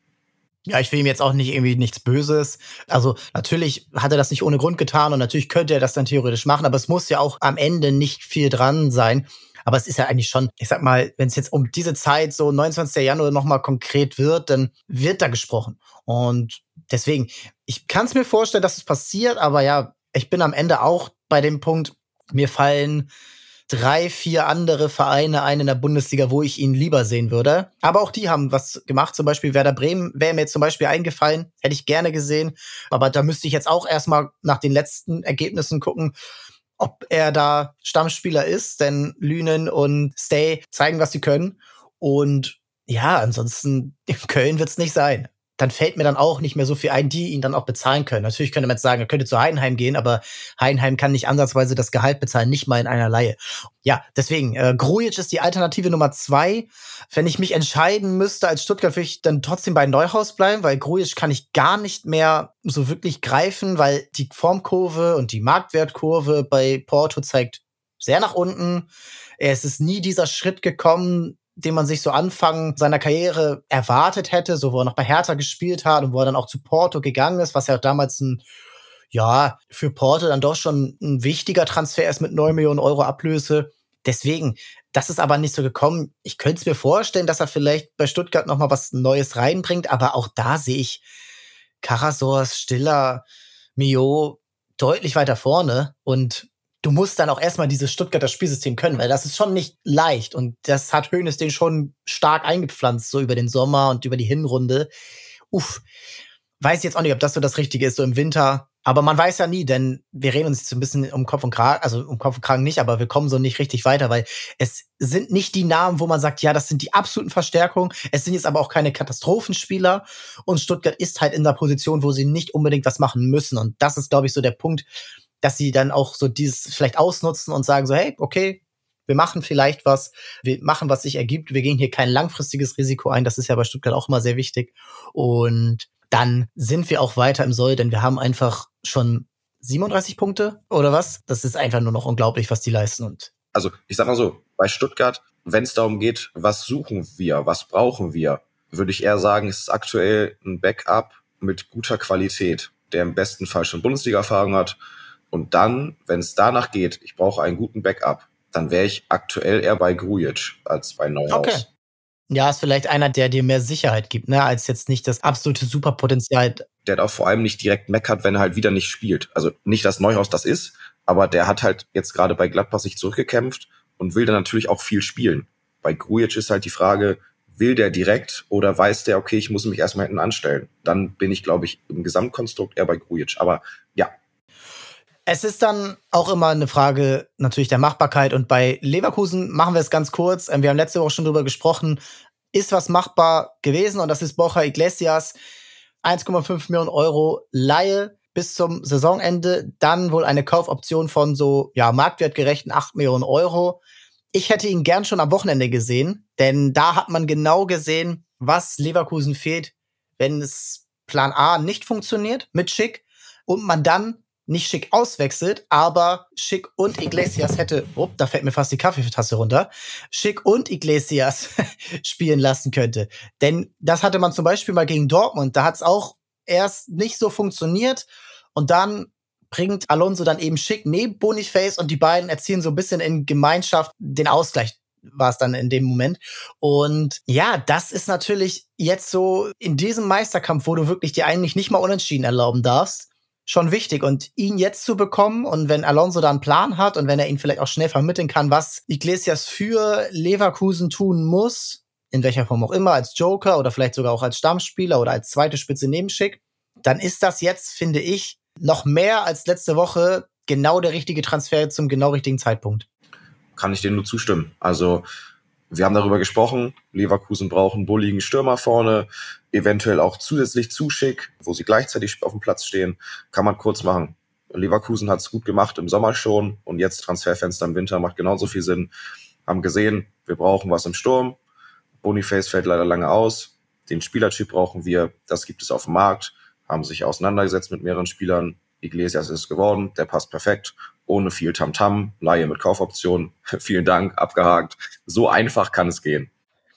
[0.67, 2.59] Ja, ich will ihm jetzt auch nicht irgendwie nichts Böses.
[2.89, 6.07] Also natürlich hat er das nicht ohne Grund getan und natürlich könnte er das dann
[6.07, 9.29] theoretisch machen, aber es muss ja auch am Ende nicht viel dran sein.
[9.65, 12.33] Aber es ist ja eigentlich schon, ich sag mal, wenn es jetzt um diese Zeit
[12.33, 13.05] so 29.
[13.05, 15.79] Januar nochmal konkret wird, dann wird da gesprochen.
[16.05, 17.29] Und deswegen,
[17.65, 21.11] ich kann es mir vorstellen, dass es passiert, aber ja, ich bin am Ende auch
[21.29, 21.93] bei dem Punkt,
[22.33, 23.11] mir fallen
[23.69, 27.71] drei, vier andere Vereine ein in der Bundesliga, wo ich ihn lieber sehen würde.
[27.81, 29.17] Aber auch die haben was gemacht.
[29.17, 31.53] Zum Beispiel Werder Bremen wäre mir zum Beispiel eingefallen.
[31.61, 32.57] Hätte ich gerne gesehen.
[32.91, 36.15] Aber da müsste ich jetzt auch erstmal nach den letzten Ergebnissen gucken,
[36.79, 38.81] ob er da Stammspieler ist.
[38.81, 41.61] Denn Lünen und Stay zeigen, was sie können.
[41.99, 46.57] Und ja, ansonsten in Köln wird es nicht sein dann fällt mir dann auch nicht
[46.57, 48.23] mehr so viel ein, die ihn dann auch bezahlen können.
[48.23, 50.21] Natürlich könnte man jetzt sagen, er könnte zu Heidenheim gehen, aber
[50.61, 53.37] Heidenheim kann nicht ansatzweise das Gehalt bezahlen, nicht mal in einer Laie.
[53.83, 56.69] Ja, deswegen, äh, Grujic ist die Alternative Nummer zwei.
[57.13, 60.77] Wenn ich mich entscheiden müsste als Stuttgart, würde ich dann trotzdem bei Neuhaus bleiben, weil
[60.77, 66.45] Grujic kann ich gar nicht mehr so wirklich greifen, weil die Formkurve und die Marktwertkurve
[66.45, 67.63] bei Porto zeigt
[67.99, 68.89] sehr nach unten.
[69.39, 74.59] Es ist nie dieser Schritt gekommen, den man sich so Anfang seiner Karriere erwartet hätte,
[74.59, 77.01] so wo er noch bei Hertha gespielt hat und wo er dann auch zu Porto
[77.01, 78.43] gegangen ist, was ja damals ein,
[79.09, 83.71] ja, für Porto dann doch schon ein wichtiger Transfer ist mit neun Millionen Euro Ablöse.
[84.05, 84.57] Deswegen,
[84.93, 86.15] das ist aber nicht so gekommen.
[86.23, 89.91] Ich könnte es mir vorstellen, dass er vielleicht bei Stuttgart noch mal was Neues reinbringt,
[89.91, 91.03] aber auch da sehe ich
[91.81, 93.25] Karasors, Stiller,
[93.75, 94.41] Mio
[94.77, 96.49] deutlich weiter vorne und
[96.87, 100.37] du musst dann auch erstmal dieses Stuttgarter Spielsystem können, weil das ist schon nicht leicht.
[100.37, 104.25] Und das hat Hönes den schon stark eingepflanzt, so über den Sommer und über die
[104.25, 104.89] Hinrunde.
[105.51, 105.83] Uff.
[106.61, 108.69] Weiß jetzt auch nicht, ob das so das Richtige ist, so im Winter.
[108.85, 111.51] Aber man weiß ja nie, denn wir reden uns jetzt ein bisschen um Kopf und
[111.51, 114.25] Kragen, also um Kopf und Kragen nicht, aber wir kommen so nicht richtig weiter, weil
[114.59, 117.93] es sind nicht die Namen, wo man sagt, ja, das sind die absoluten Verstärkungen.
[118.13, 120.05] Es sind jetzt aber auch keine Katastrophenspieler.
[120.45, 123.59] Und Stuttgart ist halt in der Position, wo sie nicht unbedingt was machen müssen.
[123.59, 124.85] Und das ist, glaube ich, so der Punkt,
[125.41, 128.63] dass sie dann auch so dieses vielleicht ausnutzen und sagen so, hey, okay,
[129.07, 133.11] wir machen vielleicht was, wir machen, was sich ergibt, wir gehen hier kein langfristiges Risiko
[133.11, 134.75] ein, das ist ja bei Stuttgart auch immer sehr wichtig.
[135.13, 139.29] Und dann sind wir auch weiter im Soll, denn wir haben einfach schon
[139.61, 141.25] 37 Punkte oder was?
[141.27, 143.05] Das ist einfach nur noch unglaublich, was die leisten.
[143.05, 147.47] Und also ich sag mal so, bei Stuttgart, wenn es darum geht, was suchen wir,
[147.47, 152.73] was brauchen wir, würde ich eher sagen, es ist aktuell ein Backup mit guter Qualität,
[152.93, 154.77] der im besten Fall schon Bundesliga-Erfahrung hat
[155.31, 159.63] und dann, wenn es danach geht, ich brauche einen guten Backup, dann wäre ich aktuell
[159.63, 161.47] eher bei Grujic als bei Neuhaus.
[161.47, 161.63] Okay.
[162.29, 165.65] Ja, ist vielleicht einer, der dir mehr Sicherheit gibt, ne, als jetzt nicht das absolute
[165.65, 166.57] Superpotenzial.
[166.87, 169.31] Der auch vor allem nicht direkt meckert, wenn er halt wieder nicht spielt.
[169.35, 170.73] Also nicht, dass Neuhaus das ist,
[171.05, 174.81] aber der hat halt jetzt gerade bei Gladbach sich zurückgekämpft und will dann natürlich auch
[174.81, 175.47] viel spielen.
[175.83, 177.19] Bei Grujic ist halt die Frage,
[177.57, 180.69] will der direkt oder weiß der, okay, ich muss mich erstmal hinten anstellen?
[180.83, 183.37] Dann bin ich, glaube ich, im Gesamtkonstrukt eher bei Grujic.
[183.39, 183.63] Aber
[185.29, 188.33] es ist dann auch immer eine Frage natürlich der Machbarkeit.
[188.33, 190.49] Und bei Leverkusen machen wir es ganz kurz.
[190.49, 192.01] Ähm, wir haben letzte Woche schon drüber gesprochen.
[192.53, 195.35] ist was machbar gewesen und das ist Borja Iglesias.
[196.05, 202.71] 1,5 Millionen Euro Laie bis zum Saisonende, dann wohl eine Kaufoption von so, ja, marktwertgerechten
[202.71, 203.83] 8 Millionen Euro.
[204.31, 208.79] Ich hätte ihn gern schon am Wochenende gesehen, denn da hat man genau gesehen, was
[208.79, 209.73] Leverkusen fehlt,
[210.19, 213.05] wenn es Plan A nicht funktioniert mit Schick
[213.47, 218.53] und man dann nicht Schick auswechselt, aber Schick und Iglesias hätte, oh, da fällt mir
[218.53, 219.71] fast die Kaffeetasse runter,
[220.11, 221.51] Schick und Iglesias
[222.03, 223.09] spielen lassen könnte.
[223.41, 227.19] Denn das hatte man zum Beispiel mal gegen Dortmund, da hat es auch erst nicht
[227.19, 228.07] so funktioniert
[228.55, 229.07] und dann
[229.51, 233.27] bringt Alonso dann eben Schick neben Boniface und die beiden erzielen so ein bisschen in
[233.27, 234.79] Gemeinschaft den Ausgleich
[235.13, 236.19] war es dann in dem Moment.
[236.59, 241.57] Und ja, das ist natürlich jetzt so in diesem Meisterkampf, wo du wirklich dir eigentlich
[241.57, 243.11] nicht mal unentschieden erlauben darfst,
[243.47, 244.03] schon wichtig.
[244.03, 247.29] Und ihn jetzt zu bekommen und wenn Alonso da einen Plan hat und wenn er
[247.29, 252.63] ihn vielleicht auch schnell vermitteln kann, was Iglesias für Leverkusen tun muss, in welcher Form
[252.65, 256.09] auch immer, als Joker oder vielleicht sogar auch als Stammspieler oder als zweite Spitze neben
[256.09, 256.41] Schick,
[256.83, 261.69] dann ist das jetzt, finde ich, noch mehr als letzte Woche genau der richtige Transfer
[261.71, 262.89] zum genau richtigen Zeitpunkt.
[263.57, 264.55] Kann ich dir nur zustimmen.
[264.61, 265.03] Also
[265.69, 269.09] wir haben darüber gesprochen, Leverkusen brauchen bulligen Stürmer vorne,
[269.51, 272.99] eventuell auch zusätzlich zu schick, wo sie gleichzeitig auf dem Platz stehen.
[273.33, 274.17] Kann man kurz machen.
[274.53, 278.47] Leverkusen hat es gut gemacht im Sommer schon und jetzt Transferfenster im Winter macht genauso
[278.47, 278.93] viel Sinn.
[279.47, 281.37] Haben gesehen, wir brauchen was im Sturm.
[282.01, 283.59] Boniface fällt leider lange aus.
[283.91, 285.13] Den Spielertyp brauchen wir.
[285.27, 286.33] Das gibt es auf dem Markt.
[286.69, 288.57] Haben sich auseinandergesetzt mit mehreren Spielern.
[288.81, 289.93] Iglesias ist geworden.
[289.97, 290.75] Der passt perfekt
[291.07, 293.33] ohne viel Tamtam, Laie mit Kaufoption.
[293.59, 294.77] Vielen Dank, abgehakt.
[295.07, 296.31] So einfach kann es gehen.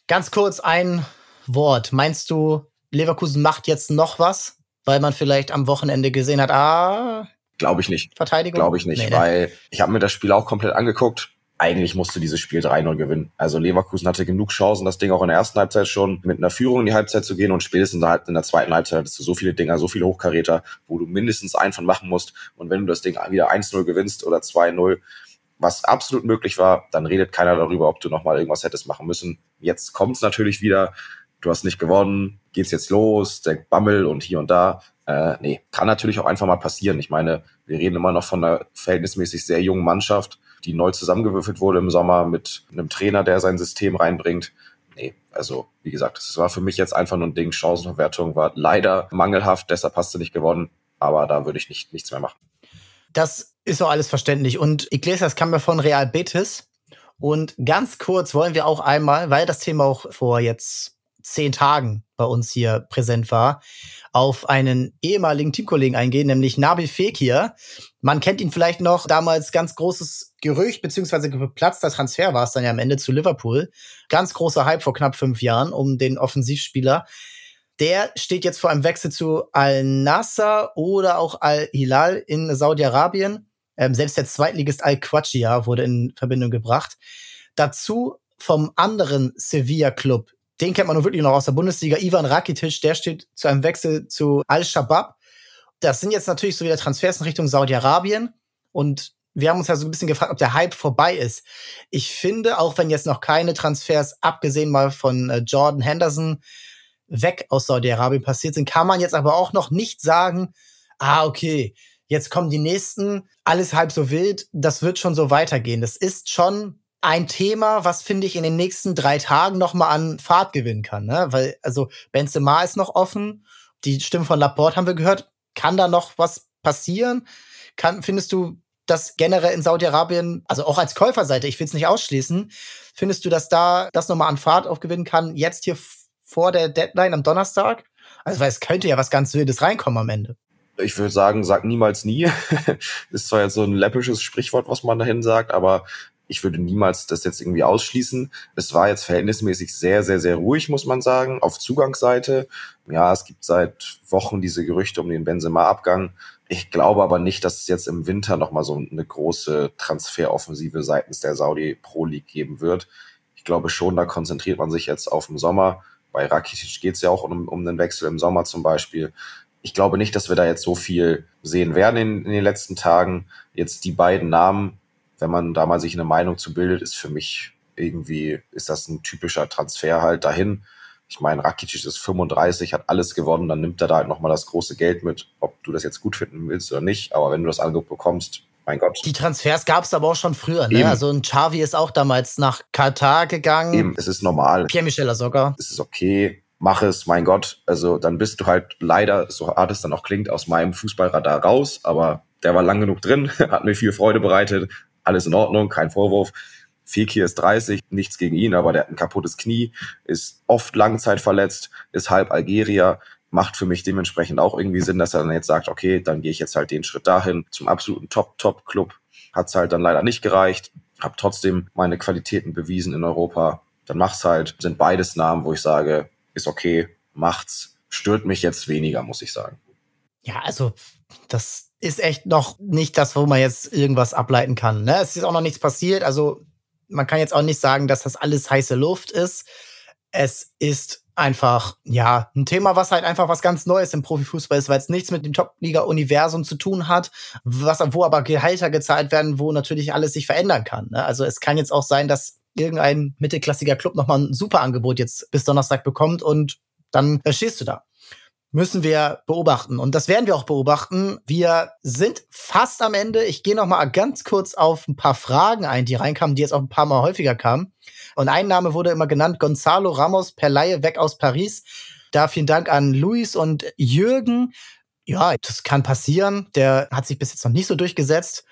[0.07, 1.05] Ganz kurz ein
[1.47, 1.91] Wort.
[1.91, 7.27] Meinst du, Leverkusen macht jetzt noch was, weil man vielleicht am Wochenende gesehen hat, ah,
[7.59, 8.15] Glaube ich nicht.
[8.15, 8.59] Verteidigung?
[8.59, 9.15] Glaube ich nicht, nee, ne?
[9.17, 11.29] weil ich habe mir das Spiel auch komplett angeguckt
[11.59, 13.31] eigentlich musste dieses Spiel 3-0 gewinnen.
[13.35, 16.49] Also Leverkusen hatte genug Chancen, das Ding auch in der ersten Halbzeit schon mit einer
[16.49, 19.35] Führung in die Halbzeit zu gehen und spätestens in der zweiten Halbzeit hattest du so
[19.35, 22.33] viele Dinger, so viele Hochkaräter, wo du mindestens einen von machen musst.
[22.55, 24.99] Und wenn du das Ding wieder 1-0 gewinnst oder 2-0,
[25.57, 29.39] was absolut möglich war, dann redet keiner darüber, ob du nochmal irgendwas hättest machen müssen.
[29.59, 30.93] Jetzt kommt es natürlich wieder.
[31.41, 34.81] Du hast nicht gewonnen, geht's jetzt los, der Bammel und hier und da.
[35.05, 36.99] Äh, nee, kann natürlich auch einfach mal passieren.
[36.99, 41.59] Ich meine, wir reden immer noch von einer verhältnismäßig sehr jungen Mannschaft die neu zusammengewürfelt
[41.59, 44.51] wurde im Sommer mit einem Trainer, der sein System reinbringt.
[44.95, 47.51] Nee, also wie gesagt, es war für mich jetzt einfach nur ein Ding.
[47.51, 50.69] Chancenverwertung war leider mangelhaft, deshalb hast du nicht gewonnen,
[50.99, 52.37] aber da würde ich nicht, nichts mehr machen.
[53.13, 54.59] Das ist auch alles verständlich.
[54.59, 56.67] Und Iglesias kam ja von Real Betis.
[57.17, 62.03] Und ganz kurz wollen wir auch einmal, weil das Thema auch vor jetzt zehn Tagen
[62.19, 63.61] bei uns hier präsent war,
[64.11, 67.55] auf einen ehemaligen Teamkollegen eingehen, nämlich Nabi Fekir.
[68.01, 72.63] Man kennt ihn vielleicht noch, damals ganz großes Gerücht, beziehungsweise geplatzter Transfer war es dann
[72.63, 73.71] ja am Ende zu Liverpool.
[74.09, 77.05] Ganz großer Hype vor knapp fünf Jahren um den Offensivspieler.
[77.79, 83.49] Der steht jetzt vor einem Wechsel zu Al-Nasser oder auch Al-Hilal in Saudi-Arabien.
[83.77, 86.97] Ähm, selbst der Zweitligist Al-Quachia wurde in Verbindung gebracht.
[87.55, 91.97] Dazu vom anderen Sevilla-Club den kennt man nur wirklich noch aus der Bundesliga.
[91.97, 95.15] Ivan Rakitic, der steht zu einem Wechsel zu Al-Shabaab.
[95.79, 98.33] Das sind jetzt natürlich so wieder Transfers in Richtung Saudi-Arabien.
[98.71, 101.45] Und wir haben uns ja so ein bisschen gefragt, ob der Hype vorbei ist.
[101.89, 106.41] Ich finde, auch wenn jetzt noch keine Transfers, abgesehen mal von äh, Jordan Henderson,
[107.07, 110.53] weg aus Saudi-Arabien passiert sind, kann man jetzt aber auch noch nicht sagen,
[110.99, 111.73] ah, okay,
[112.07, 115.81] jetzt kommen die nächsten, alles halb so wild, das wird schon so weitergehen.
[115.81, 119.89] Das ist schon ein Thema, was finde ich in den nächsten drei Tagen noch mal
[119.89, 121.27] an Fahrt gewinnen kann, ne?
[121.29, 123.45] Weil also Benzema ist noch offen,
[123.85, 125.31] die Stimme von Laporte haben wir gehört.
[125.55, 127.27] Kann da noch was passieren?
[127.75, 128.57] Kann findest du
[128.89, 132.51] dass generell in Saudi-Arabien, also auch als Käuferseite, ich will es nicht ausschließen,
[132.93, 135.77] findest du, dass da das nochmal an Fahrt aufgewinnen kann, jetzt hier
[136.23, 137.83] vor der Deadline am Donnerstag?
[138.25, 140.35] Also, weil es könnte ja was ganz Wildes reinkommen am Ende.
[140.77, 142.29] Ich würde sagen, sag niemals nie.
[143.11, 145.85] ist zwar jetzt so ein läppisches Sprichwort, was man dahin sagt, aber
[146.29, 148.31] ich würde niemals das jetzt irgendwie ausschließen.
[148.55, 152.47] Es war jetzt verhältnismäßig sehr, sehr, sehr ruhig, muss man sagen, auf Zugangsseite.
[152.87, 156.13] Ja, es gibt seit Wochen diese Gerüchte um den Benzema-Abgang.
[156.47, 161.19] Ich glaube aber nicht, dass es jetzt im Winter nochmal so eine große Transferoffensive seitens
[161.19, 162.87] der Saudi Pro League geben wird.
[163.35, 165.83] Ich glaube schon, da konzentriert man sich jetzt auf den Sommer.
[166.11, 169.13] Bei Rakitic geht es ja auch um, um den Wechsel im Sommer zum Beispiel.
[169.61, 172.75] Ich glaube nicht, dass wir da jetzt so viel sehen werden in, in den letzten
[172.75, 173.25] Tagen.
[173.53, 174.78] Jetzt die beiden Namen,
[175.19, 178.87] wenn man da mal sich eine Meinung zu bildet, ist für mich irgendwie, ist das
[178.87, 180.63] ein typischer Transfer halt dahin.
[181.07, 184.45] Ich meine, Rakitic ist 35, hat alles gewonnen, dann nimmt er da halt nochmal das
[184.45, 187.15] große Geld mit, ob du das jetzt gut finden willst oder nicht.
[187.15, 188.99] Aber wenn du das Angebot bekommst, mein Gott.
[189.03, 190.67] Die Transfers gab es aber auch schon früher.
[190.67, 190.85] Ne?
[190.85, 193.73] Also ein Xavi ist auch damals nach Katar gegangen.
[193.73, 194.65] Eben, es ist normal.
[194.65, 195.55] Pierre-Michel sogar.
[195.57, 197.61] Es ist okay mach es, mein Gott.
[197.65, 201.43] Also dann bist du halt leider, so hart es dann auch klingt, aus meinem Fußballradar
[201.43, 204.69] raus, aber der war lang genug drin, hat mir viel Freude bereitet,
[205.03, 206.31] alles in Ordnung, kein Vorwurf.
[206.85, 209.73] Fekir ist 30, nichts gegen ihn, aber der hat ein kaputtes Knie,
[210.05, 215.13] ist oft Langzeit verletzt, ist halb Algerier, macht für mich dementsprechend auch irgendwie Sinn, dass
[215.13, 218.09] er dann jetzt sagt, okay, dann gehe ich jetzt halt den Schritt dahin zum absoluten
[218.09, 218.93] Top-Top-Club.
[219.33, 223.61] Hat's halt dann leider nicht gereicht, habe trotzdem meine Qualitäten bewiesen in Europa.
[223.85, 224.55] Dann mach's halt.
[224.59, 227.77] Sind beides Namen, wo ich sage, ist okay, macht's.
[227.89, 229.59] Stört mich jetzt weniger, muss ich sagen.
[230.23, 230.73] Ja, also
[231.27, 234.83] das ist echt noch nicht das, wo man jetzt irgendwas ableiten kann.
[234.83, 234.97] Ne?
[235.01, 236.03] Es ist auch noch nichts passiert.
[236.03, 236.45] Also
[236.87, 239.45] man kann jetzt auch nicht sagen, dass das alles heiße Luft ist.
[240.11, 244.69] Es ist einfach, ja, ein Thema, was halt einfach was ganz Neues im Profifußball ist,
[244.69, 247.11] weil es nichts mit dem Top-Liga-Universum zu tun hat,
[247.43, 250.87] was, wo aber Gehalter gezahlt werden, wo natürlich alles sich verändern kann.
[250.91, 251.03] Ne?
[251.03, 255.29] Also es kann jetzt auch sein, dass irgendein mittelklassiger Club nochmal ein super Angebot jetzt
[255.31, 256.57] bis Donnerstag bekommt und
[256.91, 257.83] dann stehst du da.
[258.51, 259.77] Müssen wir beobachten.
[259.77, 261.19] Und das werden wir auch beobachten.
[261.27, 263.23] Wir sind fast am Ende.
[263.23, 266.53] Ich gehe noch mal ganz kurz auf ein paar Fragen ein, die reinkamen, die jetzt
[266.53, 267.73] auch ein paar Mal häufiger kamen.
[268.15, 271.63] Und ein Name wurde immer genannt, Gonzalo Ramos per Laie weg aus Paris.
[272.11, 274.53] Da vielen Dank an Luis und Jürgen.
[275.05, 276.47] Ja, das kann passieren.
[276.55, 278.45] Der hat sich bis jetzt noch nicht so durchgesetzt.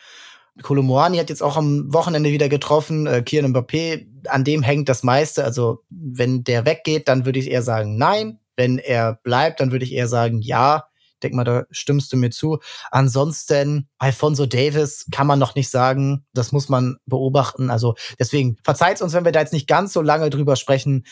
[0.62, 3.08] Kolomoani hat jetzt auch am Wochenende wieder getroffen.
[3.08, 5.44] Äh, Kian Mbappé, an dem hängt das meiste.
[5.44, 8.40] Also wenn der weggeht, dann würde ich eher sagen nein.
[8.58, 10.88] Wenn er bleibt, dann würde ich eher sagen ja.
[11.24, 12.60] Denk mal, da stimmst du mir zu.
[12.92, 16.26] Ansonsten, Alfonso Davis kann man noch nicht sagen.
[16.34, 17.70] Das muss man beobachten.
[17.70, 21.06] Also deswegen verzeiht uns, wenn wir da jetzt nicht ganz so lange drüber sprechen.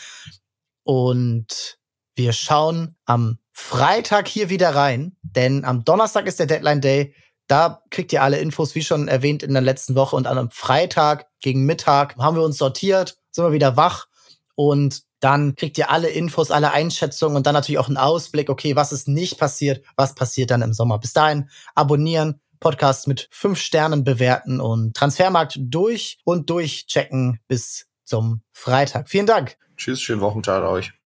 [0.84, 1.80] Und
[2.16, 7.16] wir schauen am Freitag hier wieder rein, denn am Donnerstag ist der Deadline Day.
[7.48, 10.16] Da kriegt ihr alle Infos, wie schon erwähnt in der letzten Woche.
[10.16, 14.08] Und einem Freitag gegen Mittag haben wir uns sortiert, sind wir wieder wach
[14.56, 18.76] und dann kriegt ihr alle Infos, alle Einschätzungen und dann natürlich auch einen Ausblick, okay,
[18.76, 21.00] was ist nicht passiert, was passiert dann im Sommer.
[21.00, 27.88] Bis dahin abonnieren, Podcast mit fünf Sternen bewerten und Transfermarkt durch und durch checken bis
[28.04, 29.10] zum Freitag.
[29.10, 29.58] Vielen Dank.
[29.78, 30.96] Tschüss, schönen Wochentag euch.